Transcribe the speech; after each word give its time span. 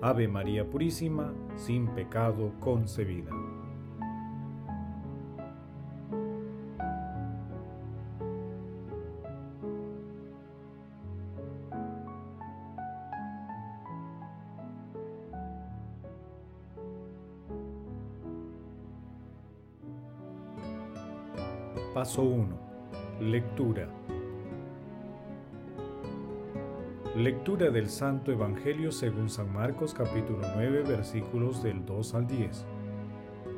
Ave 0.00 0.28
María 0.28 0.64
Purísima, 0.64 1.34
sin 1.56 1.88
pecado 1.88 2.52
concebida. 2.60 3.30
Paso 21.92 22.22
1. 22.22 22.56
Lectura. 23.20 23.88
Lectura 27.18 27.70
del 27.72 27.88
Santo 27.88 28.30
Evangelio 28.30 28.92
según 28.92 29.28
San 29.28 29.52
Marcos 29.52 29.92
capítulo 29.92 30.38
9 30.54 30.84
versículos 30.84 31.64
del 31.64 31.84
2 31.84 32.14
al 32.14 32.28
10. 32.28 32.64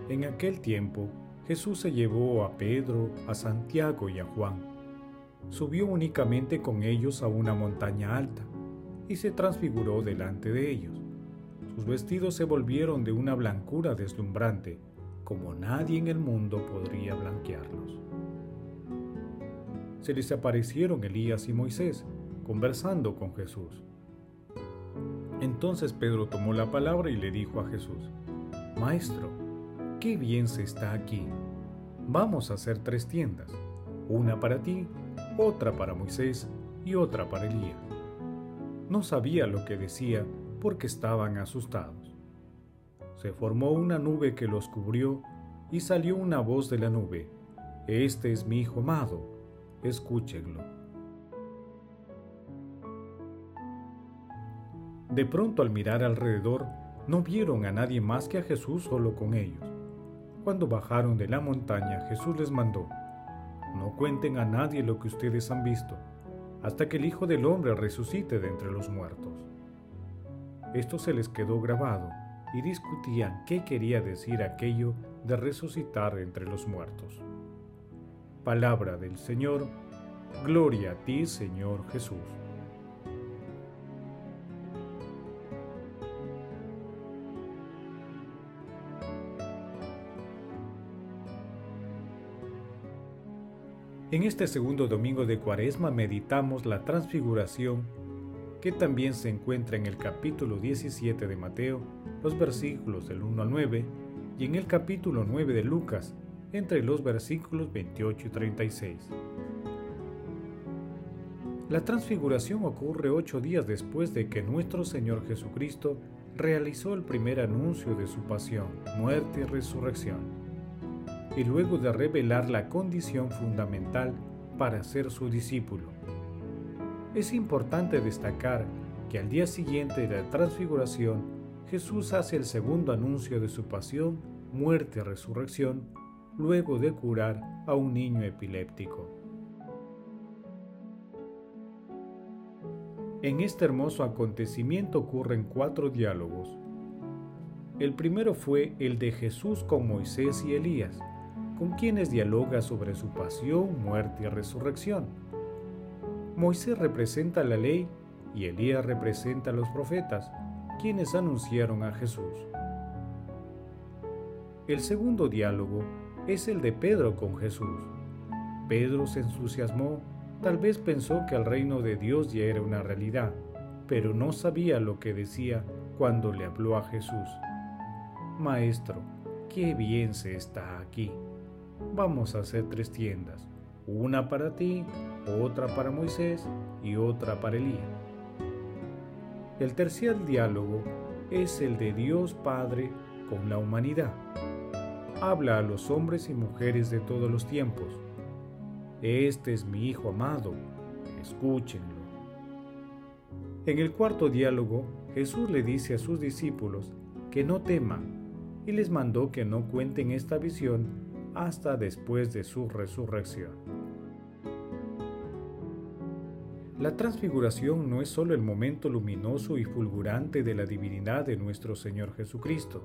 En 0.09 0.25
aquel 0.25 0.63
tiempo 0.63 1.11
Jesús 1.47 1.79
se 1.79 1.93
llevó 1.93 2.43
a 2.45 2.57
Pedro, 2.57 3.11
a 3.29 3.35
Santiago 3.35 4.09
y 4.09 4.19
a 4.19 4.25
Juan. 4.25 4.63
Subió 5.51 5.85
únicamente 5.85 6.63
con 6.63 6.83
ellos 6.83 7.23
a 7.23 7.27
una 7.27 7.53
montaña 7.53 8.17
alta 8.17 8.43
y 9.09 9.17
se 9.17 9.31
transfiguró 9.31 10.01
delante 10.01 10.51
de 10.51 10.71
ellos. 10.71 10.99
Sus 11.75 11.85
vestidos 11.85 12.37
se 12.37 12.45
volvieron 12.45 13.05
de 13.05 13.13
una 13.13 13.35
blancura 13.35 13.95
deslumbrante, 13.95 14.81
como 15.23 15.55
nadie 15.55 15.99
en 15.99 16.09
el 16.09 16.19
mundo 16.19 16.65
podría 16.65 17.15
blanquearlos. 17.15 18.01
Se 20.01 20.15
les 20.15 20.33
aparecieron 20.33 21.05
Elías 21.05 21.47
y 21.47 21.53
Moisés, 21.53 22.07
conversando 22.51 23.15
con 23.15 23.33
Jesús. 23.37 23.85
Entonces 25.41 25.93
Pedro 25.93 26.27
tomó 26.27 26.53
la 26.53 26.69
palabra 26.69 27.09
y 27.09 27.17
le 27.17 27.31
dijo 27.31 27.61
a 27.61 27.69
Jesús, 27.69 28.11
Maestro, 28.77 29.31
qué 30.01 30.17
bien 30.17 30.49
se 30.49 30.65
está 30.65 30.93
aquí. 30.93 31.29
Vamos 32.09 32.51
a 32.51 32.55
hacer 32.55 32.79
tres 32.79 33.07
tiendas, 33.07 33.53
una 34.09 34.41
para 34.41 34.65
ti, 34.65 34.89
otra 35.39 35.71
para 35.71 35.95
Moisés 35.95 36.49
y 36.85 36.97
otra 36.97 37.29
para 37.29 37.47
Elías. 37.47 37.79
No 38.89 39.05
sabía 39.05 39.47
lo 39.47 39.65
que 39.65 39.77
decía 39.77 40.27
porque 40.61 40.89
estaban 40.89 41.39
asustados. 41.39 42.17
Se 43.15 43.33
formó 43.33 43.71
una 43.71 44.01
nube 44.01 44.35
que 44.35 44.49
los 44.49 44.67
cubrió 44.67 45.23
y 45.71 45.79
salió 45.79 46.17
una 46.17 46.41
voz 46.41 46.69
de 46.69 46.79
la 46.79 46.91
nube. 46.91 47.29
Este 47.87 48.33
es 48.33 48.45
mi 48.45 48.59
Hijo 48.59 48.81
amado, 48.81 49.23
escúchenlo. 49.85 50.80
De 55.11 55.25
pronto 55.27 55.63
al 55.63 55.71
mirar 55.71 56.05
alrededor, 56.05 56.67
no 57.09 57.23
vieron 57.23 57.67
a 57.67 57.73
nadie 57.73 58.01
más 58.01 58.29
que 58.29 58.39
a 58.39 58.43
Jesús 58.43 58.85
solo 58.85 59.17
con 59.17 59.35
ellos. 59.35 59.65
Cuando 60.45 60.69
bajaron 60.69 61.19
de 61.19 61.27
la 61.27 61.41
montaña, 61.41 62.07
Jesús 62.09 62.39
les 62.39 62.51
mandó, 62.51 62.89
no 63.77 63.97
cuenten 63.97 64.39
a 64.39 64.45
nadie 64.45 64.83
lo 64.83 65.01
que 65.01 65.09
ustedes 65.09 65.51
han 65.51 65.65
visto, 65.65 65.97
hasta 66.63 66.89
que 66.89 66.99
el 66.99 67.05
Hijo 67.05 67.27
del 67.27 67.45
Hombre 67.45 67.75
resucite 67.75 68.39
de 68.39 68.49
entre 68.49 68.71
los 68.71 68.89
muertos. 68.89 69.33
Esto 70.75 70.99
se 70.99 71.13
les 71.13 71.29
quedó 71.29 71.61
grabado 71.61 72.11
y 72.55 72.63
discutían 72.63 73.45
qué 73.47 73.65
quería 73.65 74.01
decir 74.01 74.43
aquello 74.43 74.95
de 75.25 75.37
resucitar 75.37 76.19
entre 76.19 76.47
los 76.47 76.69
muertos. 76.69 77.21
Palabra 78.45 78.97
del 78.97 79.19
Señor, 79.19 79.67
gloria 80.45 80.93
a 80.93 80.95
ti 81.05 81.27
Señor 81.27 81.85
Jesús. 81.91 82.40
En 94.13 94.25
este 94.25 94.49
segundo 94.49 94.89
domingo 94.89 95.25
de 95.25 95.39
Cuaresma 95.39 95.93
meditamos 95.93 96.67
la 96.67 96.85
transfiguración 96.85 97.85
que 98.61 98.73
también 98.73 99.15
se 99.15 99.29
encuentra 99.29 99.77
en 99.77 99.87
el 99.87 99.97
capítulo 99.99 100.57
17 100.57 101.29
de 101.29 101.37
Mateo, 101.37 101.81
los 102.21 102.37
versículos 102.37 103.07
del 103.07 103.23
1 103.23 103.41
al 103.41 103.51
9, 103.51 103.85
y 104.37 104.47
en 104.47 104.57
el 104.57 104.67
capítulo 104.67 105.25
9 105.25 105.53
de 105.53 105.63
Lucas, 105.63 106.17
entre 106.53 106.83
los 106.83 107.05
versículos 107.05 107.73
28 107.73 108.27
y 108.27 108.31
36. 108.31 108.97
La 111.69 111.85
transfiguración 111.85 112.65
ocurre 112.65 113.11
ocho 113.11 113.41
días 113.41 113.65
después 113.65 114.13
de 114.13 114.29
que 114.29 114.43
nuestro 114.43 114.85
Señor 114.85 115.25
Jesucristo 115.29 115.99
realizó 116.37 116.95
el 116.95 117.05
primer 117.05 117.39
anuncio 117.39 117.95
de 117.95 118.09
su 118.09 118.19
pasión, 118.23 118.67
muerte 118.99 119.43
y 119.43 119.45
resurrección 119.45 120.50
y 121.37 121.45
luego 121.45 121.79
de 121.79 121.93
revelar 121.93 122.51
la 122.51 122.69
condición 122.69 123.31
fundamental 123.31 124.15
para 124.59 124.83
ser 124.83 125.11
su 125.11 125.31
discípulo. 125.31 125.89
Es 127.15 127.33
importante 127.33 128.01
destacar 128.01 128.67
que 129.09 129.19
al 129.19 129.29
día 129.29 129.47
siguiente 129.47 130.07
de 130.07 130.23
la 130.23 130.31
transfiguración, 130.31 131.23
Jesús 131.69 132.13
hace 132.13 132.37
el 132.37 132.45
segundo 132.45 132.93
anuncio 132.93 133.41
de 133.41 133.49
su 133.49 133.65
pasión, 133.65 134.19
muerte 134.53 135.01
y 135.01 135.03
resurrección, 135.03 135.83
luego 136.37 136.79
de 136.79 136.93
curar 136.93 137.41
a 137.67 137.75
un 137.75 137.95
niño 137.95 138.23
epiléptico. 138.23 139.09
En 143.23 143.41
este 143.41 143.67
hermoso 143.67 144.03
acontecimiento 144.03 144.99
ocurren 144.99 145.45
cuatro 145.45 145.91
diálogos. 145.91 146.57
El 147.79 147.95
primero 147.95 148.35
fue 148.35 148.75
el 148.79 148.99
de 148.99 149.13
Jesús 149.13 149.63
con 149.65 149.87
Moisés 149.87 150.45
y 150.47 150.55
Elías, 150.55 150.99
con 151.61 151.73
quienes 151.73 152.11
dialoga 152.11 152.63
sobre 152.63 152.95
su 152.95 153.09
pasión, 153.09 153.83
muerte 153.85 154.23
y 154.23 154.29
resurrección. 154.29 155.05
Moisés 156.35 156.79
representa 156.79 157.45
la 157.45 157.59
ley 157.59 157.87
y 158.35 158.47
Elías 158.47 158.83
representa 158.83 159.51
a 159.51 159.53
los 159.53 159.69
profetas, 159.69 160.33
quienes 160.81 161.15
anunciaron 161.15 161.83
a 161.83 161.93
Jesús. 161.93 162.33
El 164.69 164.81
segundo 164.81 165.29
diálogo 165.29 165.85
es 166.27 166.49
el 166.49 166.63
de 166.63 166.73
Pedro 166.73 167.15
con 167.15 167.37
Jesús. 167.37 167.79
Pedro 168.67 169.07
se 169.07 169.21
entusiasmó, 169.21 170.01
tal 170.41 170.57
vez 170.57 170.79
pensó 170.79 171.27
que 171.29 171.35
el 171.35 171.45
reino 171.45 171.83
de 171.83 171.97
Dios 171.97 172.33
ya 172.33 172.45
era 172.45 172.63
una 172.63 172.83
realidad, 172.83 173.35
pero 173.87 174.15
no 174.15 174.33
sabía 174.33 174.81
lo 174.81 174.99
que 174.99 175.13
decía 175.13 175.63
cuando 175.99 176.33
le 176.33 176.47
habló 176.47 176.79
a 176.79 176.85
Jesús. 176.85 177.29
Maestro, 178.39 179.03
qué 179.51 179.75
bien 179.75 180.15
se 180.15 180.37
está 180.37 180.79
aquí 180.79 181.13
vamos 181.95 182.35
a 182.35 182.41
hacer 182.41 182.65
tres 182.69 182.91
tiendas, 182.91 183.47
una 183.87 184.29
para 184.29 184.55
ti, 184.55 184.85
otra 185.41 185.67
para 185.75 185.91
Moisés 185.91 186.49
y 186.83 186.97
otra 186.97 187.41
para 187.41 187.57
Elías. 187.57 187.81
El 189.59 189.75
tercer 189.75 190.25
diálogo 190.25 190.83
es 191.31 191.61
el 191.61 191.77
de 191.77 191.93
Dios 191.93 192.35
Padre 192.35 192.91
con 193.29 193.49
la 193.49 193.59
humanidad. 193.59 194.13
Habla 195.21 195.59
a 195.59 195.63
los 195.63 195.91
hombres 195.91 196.31
y 196.31 196.35
mujeres 196.35 196.91
de 196.91 197.01
todos 197.01 197.31
los 197.31 197.47
tiempos. 197.47 197.99
Este 199.03 199.53
es 199.53 199.65
mi 199.65 199.89
Hijo 199.89 200.11
amado, 200.11 200.55
escúchenlo. 201.21 202.01
En 203.67 203.79
el 203.79 203.93
cuarto 203.93 204.31
diálogo, 204.31 204.87
Jesús 205.15 205.51
le 205.51 205.63
dice 205.63 205.95
a 205.95 205.99
sus 205.99 206.19
discípulos 206.21 206.95
que 207.31 207.45
no 207.45 207.61
teman 207.61 208.63
y 208.67 208.73
les 208.73 208.89
mandó 208.89 209.31
que 209.31 209.45
no 209.45 209.67
cuenten 209.69 210.11
esta 210.11 210.39
visión 210.39 211.10
hasta 211.35 211.77
después 211.77 212.33
de 212.33 212.45
su 212.45 212.69
resurrección. 212.69 213.53
La 216.79 216.97
transfiguración 216.97 217.91
no 217.91 218.01
es 218.01 218.09
solo 218.09 218.33
el 218.33 218.41
momento 218.41 218.89
luminoso 218.89 219.59
y 219.59 219.65
fulgurante 219.65 220.43
de 220.43 220.55
la 220.55 220.65
divinidad 220.65 221.27
de 221.27 221.37
nuestro 221.37 221.77
Señor 221.77 222.15
Jesucristo, 222.15 222.83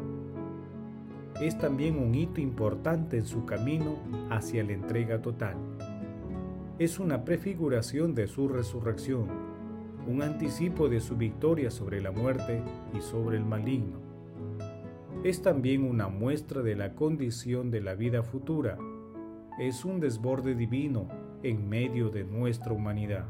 es 1.42 1.58
también 1.58 1.98
un 1.98 2.16
hito 2.16 2.40
importante 2.40 3.18
en 3.18 3.26
su 3.26 3.46
camino 3.46 3.98
hacia 4.30 4.64
la 4.64 4.72
entrega 4.72 5.22
total. 5.22 5.56
Es 6.80 6.98
una 7.00 7.26
prefiguración 7.26 8.16
de 8.16 8.28
su 8.28 8.48
resurrección, 8.48 9.28
un 10.08 10.22
anticipo 10.22 10.88
de 10.88 11.02
su 11.02 11.18
victoria 11.18 11.72
sobre 11.72 12.02
la 12.02 12.12
muerte 12.12 12.62
y 12.94 13.02
sobre 13.02 13.38
el 13.38 13.46
maligno 13.46 14.15
es 15.26 15.42
también 15.42 15.84
una 15.84 16.08
muestra 16.08 16.62
de 16.62 16.76
la 16.76 16.94
condición 16.94 17.72
de 17.72 17.82
la 17.82 17.96
vida 17.96 18.22
futura. 18.22 18.78
Es 19.58 19.84
un 19.84 20.00
desborde 20.00 20.54
divino 20.54 21.08
en 21.42 21.68
medio 21.68 22.12
de 22.12 22.24
nuestra 22.24 22.74
humanidad. 22.74 23.26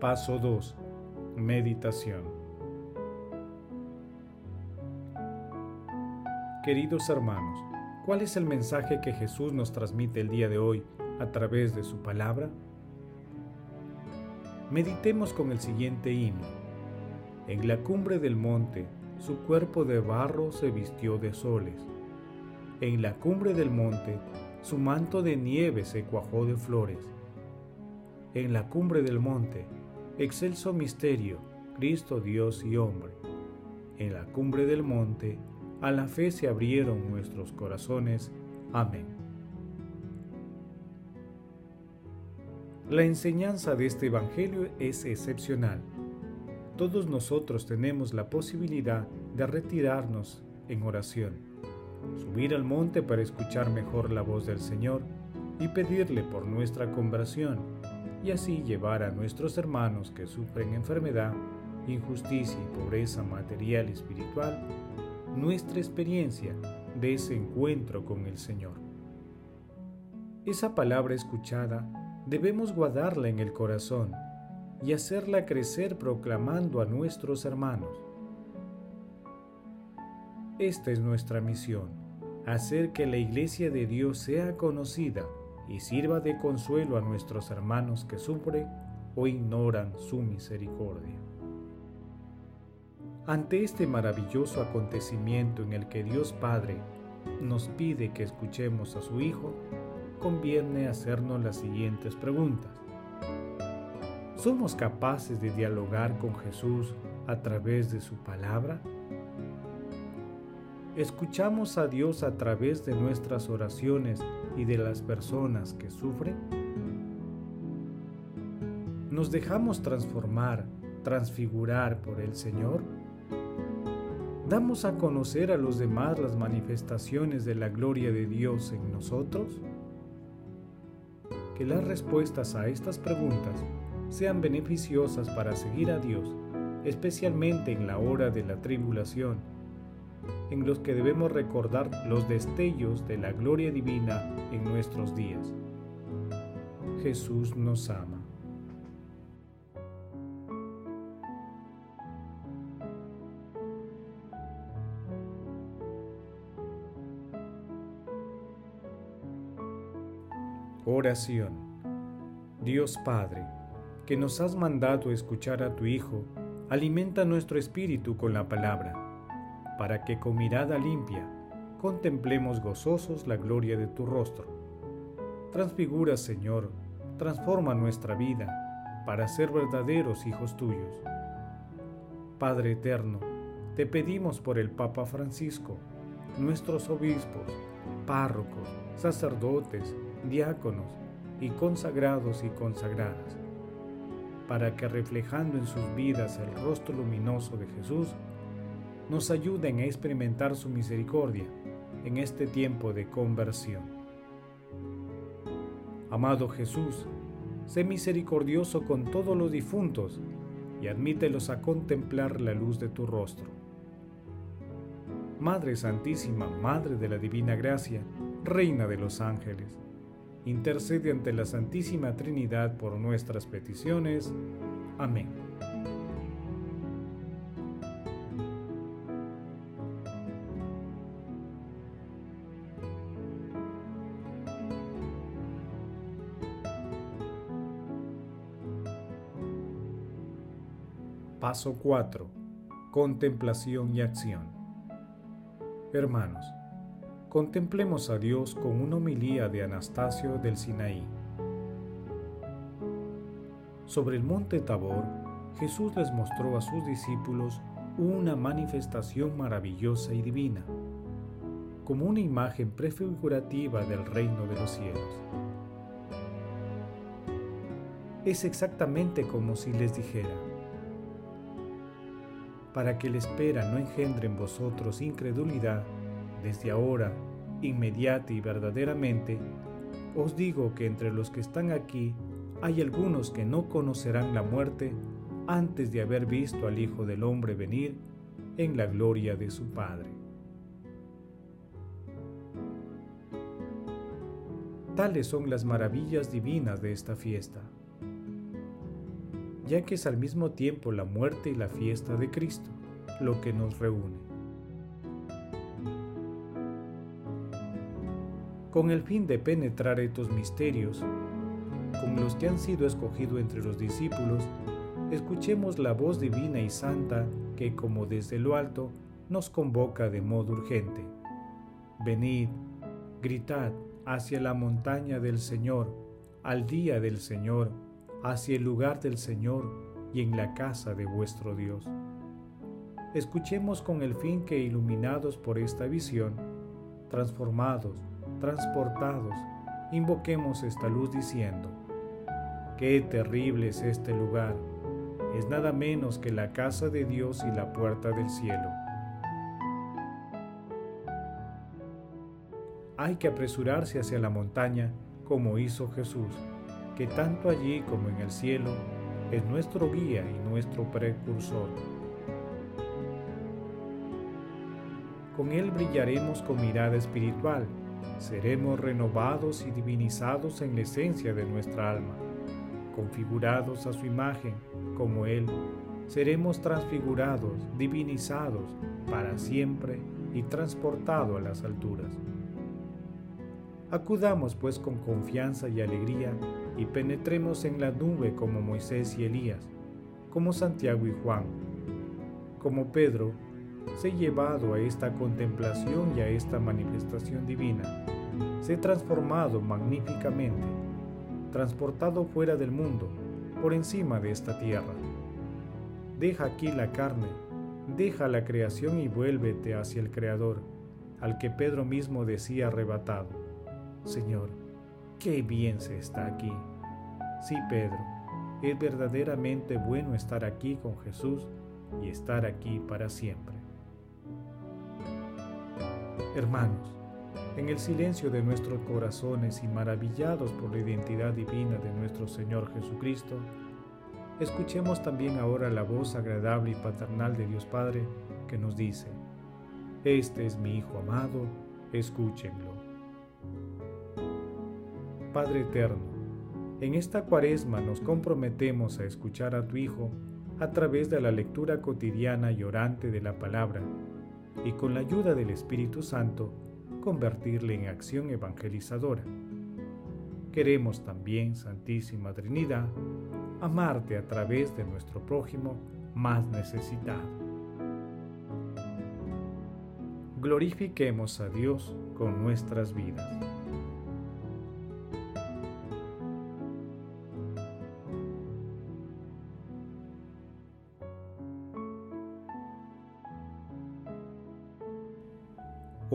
Paso 0.00 0.40
2. 0.40 0.74
Meditación. 1.36 2.43
Queridos 6.64 7.10
hermanos, 7.10 7.62
¿cuál 8.06 8.22
es 8.22 8.38
el 8.38 8.46
mensaje 8.46 8.98
que 9.02 9.12
Jesús 9.12 9.52
nos 9.52 9.70
transmite 9.70 10.22
el 10.22 10.30
día 10.30 10.48
de 10.48 10.56
hoy 10.56 10.82
a 11.20 11.30
través 11.30 11.74
de 11.74 11.84
su 11.84 11.98
palabra? 11.98 12.48
Meditemos 14.70 15.34
con 15.34 15.52
el 15.52 15.60
siguiente 15.60 16.10
himno. 16.10 16.46
En 17.48 17.68
la 17.68 17.76
cumbre 17.80 18.18
del 18.18 18.34
monte, 18.34 18.86
su 19.18 19.40
cuerpo 19.40 19.84
de 19.84 20.00
barro 20.00 20.52
se 20.52 20.70
vistió 20.70 21.18
de 21.18 21.34
soles. 21.34 21.86
En 22.80 23.02
la 23.02 23.12
cumbre 23.16 23.52
del 23.52 23.70
monte, 23.70 24.18
su 24.62 24.78
manto 24.78 25.20
de 25.20 25.36
nieve 25.36 25.84
se 25.84 26.04
cuajó 26.04 26.46
de 26.46 26.56
flores. 26.56 27.12
En 28.32 28.54
la 28.54 28.70
cumbre 28.70 29.02
del 29.02 29.20
monte, 29.20 29.66
excelso 30.16 30.72
misterio, 30.72 31.40
Cristo 31.76 32.20
Dios 32.20 32.64
y 32.64 32.78
hombre. 32.78 33.12
En 33.98 34.14
la 34.14 34.24
cumbre 34.24 34.64
del 34.64 34.82
monte, 34.82 35.38
a 35.84 35.92
la 35.92 36.08
fe 36.08 36.30
se 36.30 36.48
abrieron 36.48 37.10
nuestros 37.10 37.52
corazones. 37.52 38.32
Amén. 38.72 39.04
La 42.88 43.02
enseñanza 43.02 43.74
de 43.74 43.84
este 43.84 44.06
Evangelio 44.06 44.70
es 44.78 45.04
excepcional. 45.04 45.82
Todos 46.78 47.06
nosotros 47.06 47.66
tenemos 47.66 48.14
la 48.14 48.30
posibilidad 48.30 49.06
de 49.36 49.46
retirarnos 49.46 50.42
en 50.68 50.82
oración, 50.84 51.34
subir 52.16 52.54
al 52.54 52.64
monte 52.64 53.02
para 53.02 53.20
escuchar 53.20 53.68
mejor 53.68 54.10
la 54.10 54.22
voz 54.22 54.46
del 54.46 54.60
Señor 54.60 55.02
y 55.60 55.68
pedirle 55.68 56.22
por 56.22 56.46
nuestra 56.46 56.90
conversión 56.92 57.58
y 58.24 58.30
así 58.30 58.62
llevar 58.62 59.02
a 59.02 59.10
nuestros 59.10 59.58
hermanos 59.58 60.10
que 60.12 60.26
sufren 60.26 60.72
enfermedad, 60.72 61.34
injusticia 61.86 62.58
y 62.58 62.74
pobreza 62.74 63.22
material 63.22 63.90
y 63.90 63.92
espiritual 63.92 64.66
nuestra 65.36 65.78
experiencia 65.78 66.54
de 67.00 67.14
ese 67.14 67.34
encuentro 67.34 68.04
con 68.04 68.26
el 68.26 68.38
Señor. 68.38 68.74
Esa 70.46 70.74
palabra 70.74 71.14
escuchada 71.14 71.88
debemos 72.26 72.74
guardarla 72.74 73.28
en 73.28 73.40
el 73.40 73.52
corazón 73.52 74.12
y 74.82 74.92
hacerla 74.92 75.46
crecer 75.46 75.98
proclamando 75.98 76.80
a 76.80 76.84
nuestros 76.84 77.44
hermanos. 77.44 77.98
Esta 80.58 80.92
es 80.92 81.00
nuestra 81.00 81.40
misión, 81.40 81.88
hacer 82.46 82.92
que 82.92 83.06
la 83.06 83.16
iglesia 83.16 83.70
de 83.70 83.86
Dios 83.86 84.18
sea 84.18 84.56
conocida 84.56 85.24
y 85.68 85.80
sirva 85.80 86.20
de 86.20 86.38
consuelo 86.38 86.96
a 86.96 87.00
nuestros 87.00 87.50
hermanos 87.50 88.04
que 88.04 88.18
sufren 88.18 88.68
o 89.16 89.26
ignoran 89.26 89.94
su 89.98 90.22
misericordia. 90.22 91.18
Ante 93.26 93.64
este 93.64 93.86
maravilloso 93.86 94.60
acontecimiento 94.60 95.62
en 95.62 95.72
el 95.72 95.88
que 95.88 96.04
Dios 96.04 96.34
Padre 96.34 96.76
nos 97.40 97.68
pide 97.68 98.12
que 98.12 98.22
escuchemos 98.22 98.96
a 98.96 99.02
su 99.02 99.18
Hijo, 99.22 99.54
conviene 100.20 100.88
hacernos 100.88 101.42
las 101.42 101.56
siguientes 101.56 102.14
preguntas. 102.16 102.70
¿Somos 104.36 104.74
capaces 104.74 105.40
de 105.40 105.50
dialogar 105.50 106.18
con 106.18 106.36
Jesús 106.36 106.94
a 107.26 107.40
través 107.40 107.90
de 107.90 108.02
su 108.02 108.14
palabra? 108.16 108.82
¿Escuchamos 110.94 111.78
a 111.78 111.86
Dios 111.88 112.22
a 112.24 112.36
través 112.36 112.84
de 112.84 112.94
nuestras 112.94 113.48
oraciones 113.48 114.20
y 114.54 114.66
de 114.66 114.76
las 114.76 115.00
personas 115.00 115.72
que 115.72 115.90
sufren? 115.90 116.36
¿Nos 119.10 119.30
dejamos 119.30 119.80
transformar, 119.80 120.66
transfigurar 121.02 122.02
por 122.02 122.20
el 122.20 122.34
Señor? 122.34 122.82
¿Damos 124.48 124.84
a 124.84 124.98
conocer 124.98 125.50
a 125.50 125.56
los 125.56 125.78
demás 125.78 126.18
las 126.18 126.36
manifestaciones 126.36 127.46
de 127.46 127.54
la 127.54 127.70
gloria 127.70 128.12
de 128.12 128.26
Dios 128.26 128.72
en 128.72 128.92
nosotros? 128.92 129.58
Que 131.56 131.64
las 131.64 131.82
respuestas 131.82 132.54
a 132.54 132.68
estas 132.68 132.98
preguntas 132.98 133.64
sean 134.10 134.42
beneficiosas 134.42 135.30
para 135.30 135.56
seguir 135.56 135.90
a 135.90 135.98
Dios, 135.98 136.36
especialmente 136.84 137.72
en 137.72 137.86
la 137.86 137.96
hora 137.96 138.28
de 138.28 138.44
la 138.44 138.60
tribulación, 138.60 139.38
en 140.50 140.66
los 140.66 140.78
que 140.78 140.94
debemos 140.94 141.32
recordar 141.32 141.90
los 142.06 142.28
destellos 142.28 143.08
de 143.08 143.16
la 143.16 143.32
gloria 143.32 143.70
divina 143.70 144.30
en 144.52 144.62
nuestros 144.62 145.14
días. 145.16 145.54
Jesús 147.02 147.56
nos 147.56 147.88
ama. 147.88 148.23
Dios 162.62 162.98
Padre, 163.04 163.44
que 164.06 164.16
nos 164.16 164.40
has 164.40 164.56
mandado 164.56 165.12
escuchar 165.12 165.62
a 165.62 165.76
tu 165.76 165.84
Hijo, 165.84 166.24
alimenta 166.70 167.26
nuestro 167.26 167.58
espíritu 167.58 168.16
con 168.16 168.32
la 168.32 168.48
palabra, 168.48 168.94
para 169.76 170.02
que 170.02 170.18
con 170.18 170.34
mirada 170.34 170.78
limpia 170.78 171.28
contemplemos 171.78 172.62
gozosos 172.62 173.26
la 173.26 173.36
gloria 173.36 173.76
de 173.76 173.86
tu 173.86 174.06
rostro. 174.06 174.46
Transfigura, 175.52 176.16
Señor, 176.16 176.72
transforma 177.18 177.74
nuestra 177.74 178.14
vida 178.14 179.02
para 179.04 179.28
ser 179.28 179.50
verdaderos 179.50 180.24
hijos 180.24 180.56
tuyos. 180.56 181.02
Padre 182.38 182.72
eterno, 182.72 183.20
te 183.76 183.84
pedimos 183.84 184.40
por 184.40 184.58
el 184.58 184.70
Papa 184.70 185.04
Francisco, 185.04 185.76
nuestros 186.38 186.88
obispos, 186.88 187.52
párrocos, 188.06 188.68
sacerdotes, 188.96 189.94
diáconos 190.28 190.86
y 191.40 191.50
consagrados 191.50 192.44
y 192.44 192.48
consagradas, 192.50 193.36
para 194.48 194.76
que 194.76 194.88
reflejando 194.88 195.58
en 195.58 195.66
sus 195.66 195.94
vidas 195.94 196.38
el 196.38 196.54
rostro 196.64 196.94
luminoso 196.96 197.56
de 197.56 197.66
Jesús, 197.66 198.08
nos 199.10 199.30
ayuden 199.30 199.80
a 199.80 199.84
experimentar 199.84 200.56
su 200.56 200.68
misericordia 200.68 201.44
en 202.04 202.18
este 202.18 202.46
tiempo 202.46 202.92
de 202.92 203.08
conversión. 203.08 203.82
Amado 206.10 206.48
Jesús, 206.48 207.06
sé 207.66 207.84
misericordioso 207.84 208.82
con 208.84 209.10
todos 209.10 209.36
los 209.36 209.50
difuntos 209.50 210.20
y 210.80 210.88
admítelos 210.88 211.50
a 211.50 211.60
contemplar 211.60 212.40
la 212.40 212.54
luz 212.54 212.78
de 212.78 212.88
tu 212.88 213.06
rostro. 213.06 213.46
Madre 215.40 215.76
Santísima, 215.76 216.48
Madre 216.48 216.96
de 216.96 217.08
la 217.08 217.18
Divina 217.18 217.56
Gracia, 217.56 218.02
Reina 218.44 218.86
de 218.86 218.96
los 218.96 219.20
Ángeles, 219.20 219.78
intercede 220.44 221.10
ante 221.10 221.32
la 221.32 221.46
Santísima 221.46 222.16
Trinidad 222.16 222.76
por 222.76 222.96
nuestras 222.98 223.46
peticiones. 223.46 224.32
Amén. 224.98 225.28
Paso 241.40 241.74
4. 241.74 242.30
Contemplación 242.90 243.94
y 243.94 244.00
acción. 244.00 244.48
Hermanos, 245.92 246.44
contemplemos 247.34 248.10
a 248.10 248.18
Dios 248.18 248.54
con 248.54 248.80
una 248.80 248.94
homilía 248.94 249.48
de 249.48 249.64
Anastasio 249.64 250.38
del 250.38 250.56
Sinaí. 250.56 251.02
Sobre 253.86 254.16
el 254.16 254.22
monte 254.22 254.60
Tabor, 254.60 255.02
Jesús 255.58 255.96
les 255.96 256.12
mostró 256.12 256.56
a 256.56 256.60
sus 256.60 256.86
discípulos 256.86 257.60
una 257.98 258.36
manifestación 258.36 259.36
maravillosa 259.36 260.14
y 260.14 260.22
divina, 260.22 260.64
como 261.84 262.04
una 262.04 262.20
imagen 262.20 262.70
prefigurativa 262.70 263.84
del 263.84 264.06
reino 264.06 264.46
de 264.46 264.54
los 264.54 264.70
cielos. 264.70 265.20
Es 268.24 268.44
exactamente 268.44 269.26
como 269.26 269.56
si 269.56 269.72
les 269.72 269.96
dijera, 269.96 270.36
para 272.72 272.96
que 272.96 273.10
la 273.10 273.18
espera 273.18 273.68
no 273.72 273.78
engendre 273.78 274.28
en 274.28 274.36
vosotros 274.36 275.02
incredulidad, 275.02 275.82
desde 276.44 276.70
ahora, 276.70 277.12
inmediata 277.62 278.32
y 278.32 278.40
verdaderamente, 278.40 279.38
os 280.14 280.36
digo 280.36 280.74
que 280.74 280.86
entre 280.86 281.10
los 281.10 281.30
que 281.30 281.40
están 281.40 281.72
aquí 281.72 282.14
hay 282.62 282.80
algunos 282.80 283.30
que 283.30 283.44
no 283.44 283.68
conocerán 283.68 284.34
la 284.34 284.42
muerte 284.42 284.92
antes 285.46 285.90
de 285.90 286.02
haber 286.02 286.26
visto 286.26 286.66
al 286.66 286.78
Hijo 286.78 287.04
del 287.04 287.24
Hombre 287.24 287.54
venir 287.54 287.96
en 288.56 288.76
la 288.76 288.86
gloria 288.86 289.36
de 289.36 289.50
su 289.50 289.64
Padre. 289.70 290.10
Tales 294.94 295.26
son 295.26 295.50
las 295.50 295.64
maravillas 295.64 296.30
divinas 296.30 296.80
de 296.80 296.92
esta 296.92 297.16
fiesta, 297.16 297.60
ya 299.66 299.82
que 299.82 299.96
es 299.96 300.06
al 300.06 300.16
mismo 300.16 300.52
tiempo 300.52 300.92
la 300.92 301.04
muerte 301.04 301.50
y 301.50 301.54
la 301.56 301.68
fiesta 301.68 302.16
de 302.16 302.30
Cristo 302.30 302.70
lo 303.20 303.40
que 303.40 303.52
nos 303.52 303.78
reúne. 303.78 304.33
Con 308.74 308.90
el 308.90 309.02
fin 309.02 309.28
de 309.28 309.38
penetrar 309.38 310.00
estos 310.00 310.32
misterios, 310.32 311.00
con 312.00 312.16
los 312.16 312.34
que 312.34 312.48
han 312.48 312.58
sido 312.58 312.88
escogidos 312.88 313.38
entre 313.38 313.62
los 313.62 313.78
discípulos, 313.78 314.42
escuchemos 315.12 315.78
la 315.78 315.92
voz 315.92 316.18
divina 316.18 316.58
y 316.58 316.68
santa 316.70 317.24
que 317.54 317.76
como 317.76 318.04
desde 318.04 318.40
lo 318.40 318.56
alto 318.56 318.90
nos 319.28 319.48
convoca 319.48 320.10
de 320.10 320.20
modo 320.20 320.54
urgente. 320.54 321.04
Venid, 322.04 322.48
gritad 323.22 323.70
hacia 324.06 324.40
la 324.40 324.54
montaña 324.54 325.20
del 325.20 325.38
Señor, 325.38 325.94
al 326.42 326.66
día 326.66 326.98
del 326.98 327.18
Señor, 327.18 327.70
hacia 328.24 328.56
el 328.56 328.64
lugar 328.64 328.98
del 328.98 329.18
Señor 329.18 329.70
y 330.12 330.20
en 330.20 330.36
la 330.36 330.52
casa 330.54 330.96
de 330.96 331.06
vuestro 331.06 331.54
Dios. 331.54 331.88
Escuchemos 333.14 333.82
con 333.82 334.02
el 334.02 334.16
fin 334.16 334.44
que 334.44 334.58
iluminados 334.58 335.36
por 335.38 335.60
esta 335.60 335.86
visión, 335.86 336.34
transformados, 337.08 337.94
transportados, 338.44 339.34
invoquemos 339.90 340.64
esta 340.64 340.86
luz 340.86 341.10
diciendo, 341.10 341.70
Qué 342.76 343.00
terrible 343.00 343.68
es 343.68 343.80
este 343.80 344.12
lugar, 344.12 344.54
es 345.34 345.48
nada 345.48 345.72
menos 345.72 346.18
que 346.18 346.30
la 346.30 346.52
casa 346.52 346.90
de 346.90 347.06
Dios 347.06 347.42
y 347.42 347.56
la 347.56 347.72
puerta 347.72 348.10
del 348.10 348.28
cielo. 348.28 348.68
Hay 352.98 353.16
que 353.16 353.28
apresurarse 353.28 353.98
hacia 353.98 354.18
la 354.18 354.28
montaña 354.28 354.92
como 355.24 355.58
hizo 355.58 355.90
Jesús, 355.92 356.34
que 356.96 357.06
tanto 357.06 357.48
allí 357.48 357.80
como 357.88 358.10
en 358.10 358.20
el 358.20 358.30
cielo 358.30 358.72
es 359.32 359.42
nuestro 359.46 359.90
guía 359.90 360.22
y 360.22 360.50
nuestro 360.50 360.84
precursor. 360.90 361.70
Con 365.34 365.50
Él 365.50 365.70
brillaremos 365.70 366.42
con 366.42 366.60
mirada 366.60 366.94
espiritual, 366.96 367.66
seremos 368.24 368.80
renovados 368.80 369.66
y 369.66 369.70
divinizados 369.70 370.62
en 370.62 370.74
la 370.74 370.82
esencia 370.82 371.34
de 371.34 371.44
nuestra 371.44 371.90
alma 371.90 372.14
configurados 372.94 373.86
a 373.86 373.92
su 373.92 374.06
imagen 374.06 374.54
como 374.96 375.26
Él, 375.26 375.46
seremos 376.06 376.60
transfigurados, 376.60 377.52
divinizados 377.76 378.70
para 379.10 379.36
siempre 379.36 379.98
y 380.32 380.42
transportados 380.42 381.38
a 381.38 381.40
las 381.40 381.64
alturas. 381.64 382.16
Acudamos 383.90 384.54
pues 384.54 384.78
con 384.78 384.98
confianza 384.98 385.68
y 385.68 385.80
alegría 385.80 386.32
y 386.76 386.86
penetremos 386.86 387.64
en 387.64 387.80
la 387.80 387.90
nube 387.90 388.34
como 388.34 388.60
Moisés 388.60 389.16
y 389.18 389.24
Elías, 389.24 389.68
como 390.30 390.52
Santiago 390.52 391.06
y 391.06 391.14
Juan. 391.22 391.44
Como 392.58 392.92
Pedro, 392.92 393.32
sé 393.98 394.12
llevado 394.12 394.74
a 394.74 394.80
esta 394.80 395.12
contemplación 395.12 396.16
y 396.16 396.20
a 396.20 396.28
esta 396.28 396.58
manifestación 396.58 397.46
divina, 397.46 398.03
sé 398.64 398.78
transformado 398.78 399.60
magníficamente 399.60 400.64
transportado 401.52 402.24
fuera 402.24 402.56
del 402.56 402.72
mundo, 402.72 403.08
por 403.62 403.74
encima 403.74 404.18
de 404.18 404.32
esta 404.32 404.58
tierra. 404.58 404.94
Deja 406.18 406.46
aquí 406.46 406.72
la 406.72 406.90
carne, 406.90 407.28
deja 407.96 408.26
la 408.26 408.44
creación 408.44 408.98
y 408.98 409.06
vuélvete 409.06 409.74
hacia 409.74 410.00
el 410.00 410.10
Creador, 410.10 410.62
al 411.20 411.36
que 411.36 411.50
Pedro 411.50 411.84
mismo 411.84 412.24
decía 412.24 412.66
arrebatado, 412.66 413.28
Señor, 414.02 414.48
qué 415.20 415.42
bien 415.42 415.80
se 415.80 415.96
está 415.96 416.26
aquí. 416.26 416.52
Sí, 417.40 417.56
Pedro, 417.68 417.98
es 418.60 418.76
verdaderamente 418.76 419.76
bueno 419.76 420.16
estar 420.16 420.44
aquí 420.44 420.74
con 420.74 420.98
Jesús 421.00 421.46
y 422.02 422.08
estar 422.08 422.46
aquí 422.46 422.80
para 422.80 423.10
siempre. 423.10 423.54
Hermanos, 426.34 426.96
en 427.56 427.68
el 427.68 427.78
silencio 427.78 428.30
de 428.30 428.42
nuestros 428.42 428.80
corazones 428.80 429.62
y 429.62 429.68
maravillados 429.68 430.50
por 430.52 430.72
la 430.72 430.78
identidad 430.78 431.32
divina 431.32 431.78
de 431.78 431.92
nuestro 431.92 432.26
Señor 432.26 432.72
Jesucristo, 432.74 433.36
escuchemos 434.40 435.02
también 435.02 435.38
ahora 435.38 435.70
la 435.70 435.84
voz 435.84 436.16
agradable 436.16 436.72
y 436.72 436.74
paternal 436.74 437.36
de 437.36 437.46
Dios 437.46 437.64
Padre 437.64 438.02
que 438.48 438.58
nos 438.58 438.76
dice, 438.76 439.06
Este 440.04 440.46
es 440.46 440.58
mi 440.58 440.78
Hijo 440.78 440.98
amado, 440.98 441.46
escúchenlo. 441.92 442.74
Padre 445.32 445.60
Eterno, 445.60 446.14
en 446.80 446.94
esta 446.94 447.24
cuaresma 447.24 447.80
nos 447.80 448.00
comprometemos 448.00 448.98
a 448.98 449.04
escuchar 449.04 449.54
a 449.54 449.66
tu 449.66 449.76
Hijo 449.76 450.10
a 450.58 450.70
través 450.70 451.08
de 451.08 451.20
la 451.20 451.30
lectura 451.30 451.80
cotidiana 451.80 452.50
y 452.50 452.64
orante 452.64 453.10
de 453.10 453.20
la 453.20 453.38
palabra, 453.38 453.80
y 454.64 454.72
con 454.72 454.94
la 454.94 455.00
ayuda 455.00 455.34
del 455.34 455.50
Espíritu 455.50 456.02
Santo, 456.02 456.52
convertirle 457.04 457.74
en 457.74 457.88
acción 457.88 458.30
evangelizadora. 458.30 459.22
Queremos 460.52 461.04
también, 461.04 461.54
Santísima 461.54 462.32
Trinidad, 462.32 462.88
amarte 463.60 464.16
a 464.16 464.26
través 464.26 464.74
de 464.74 464.84
nuestro 464.84 465.20
prójimo 465.20 465.76
más 466.14 466.46
necesitado. 466.46 467.28
Glorifiquemos 470.40 471.40
a 471.40 471.50
Dios 471.50 471.94
con 472.16 472.42
nuestras 472.42 472.94
vidas. 472.94 473.53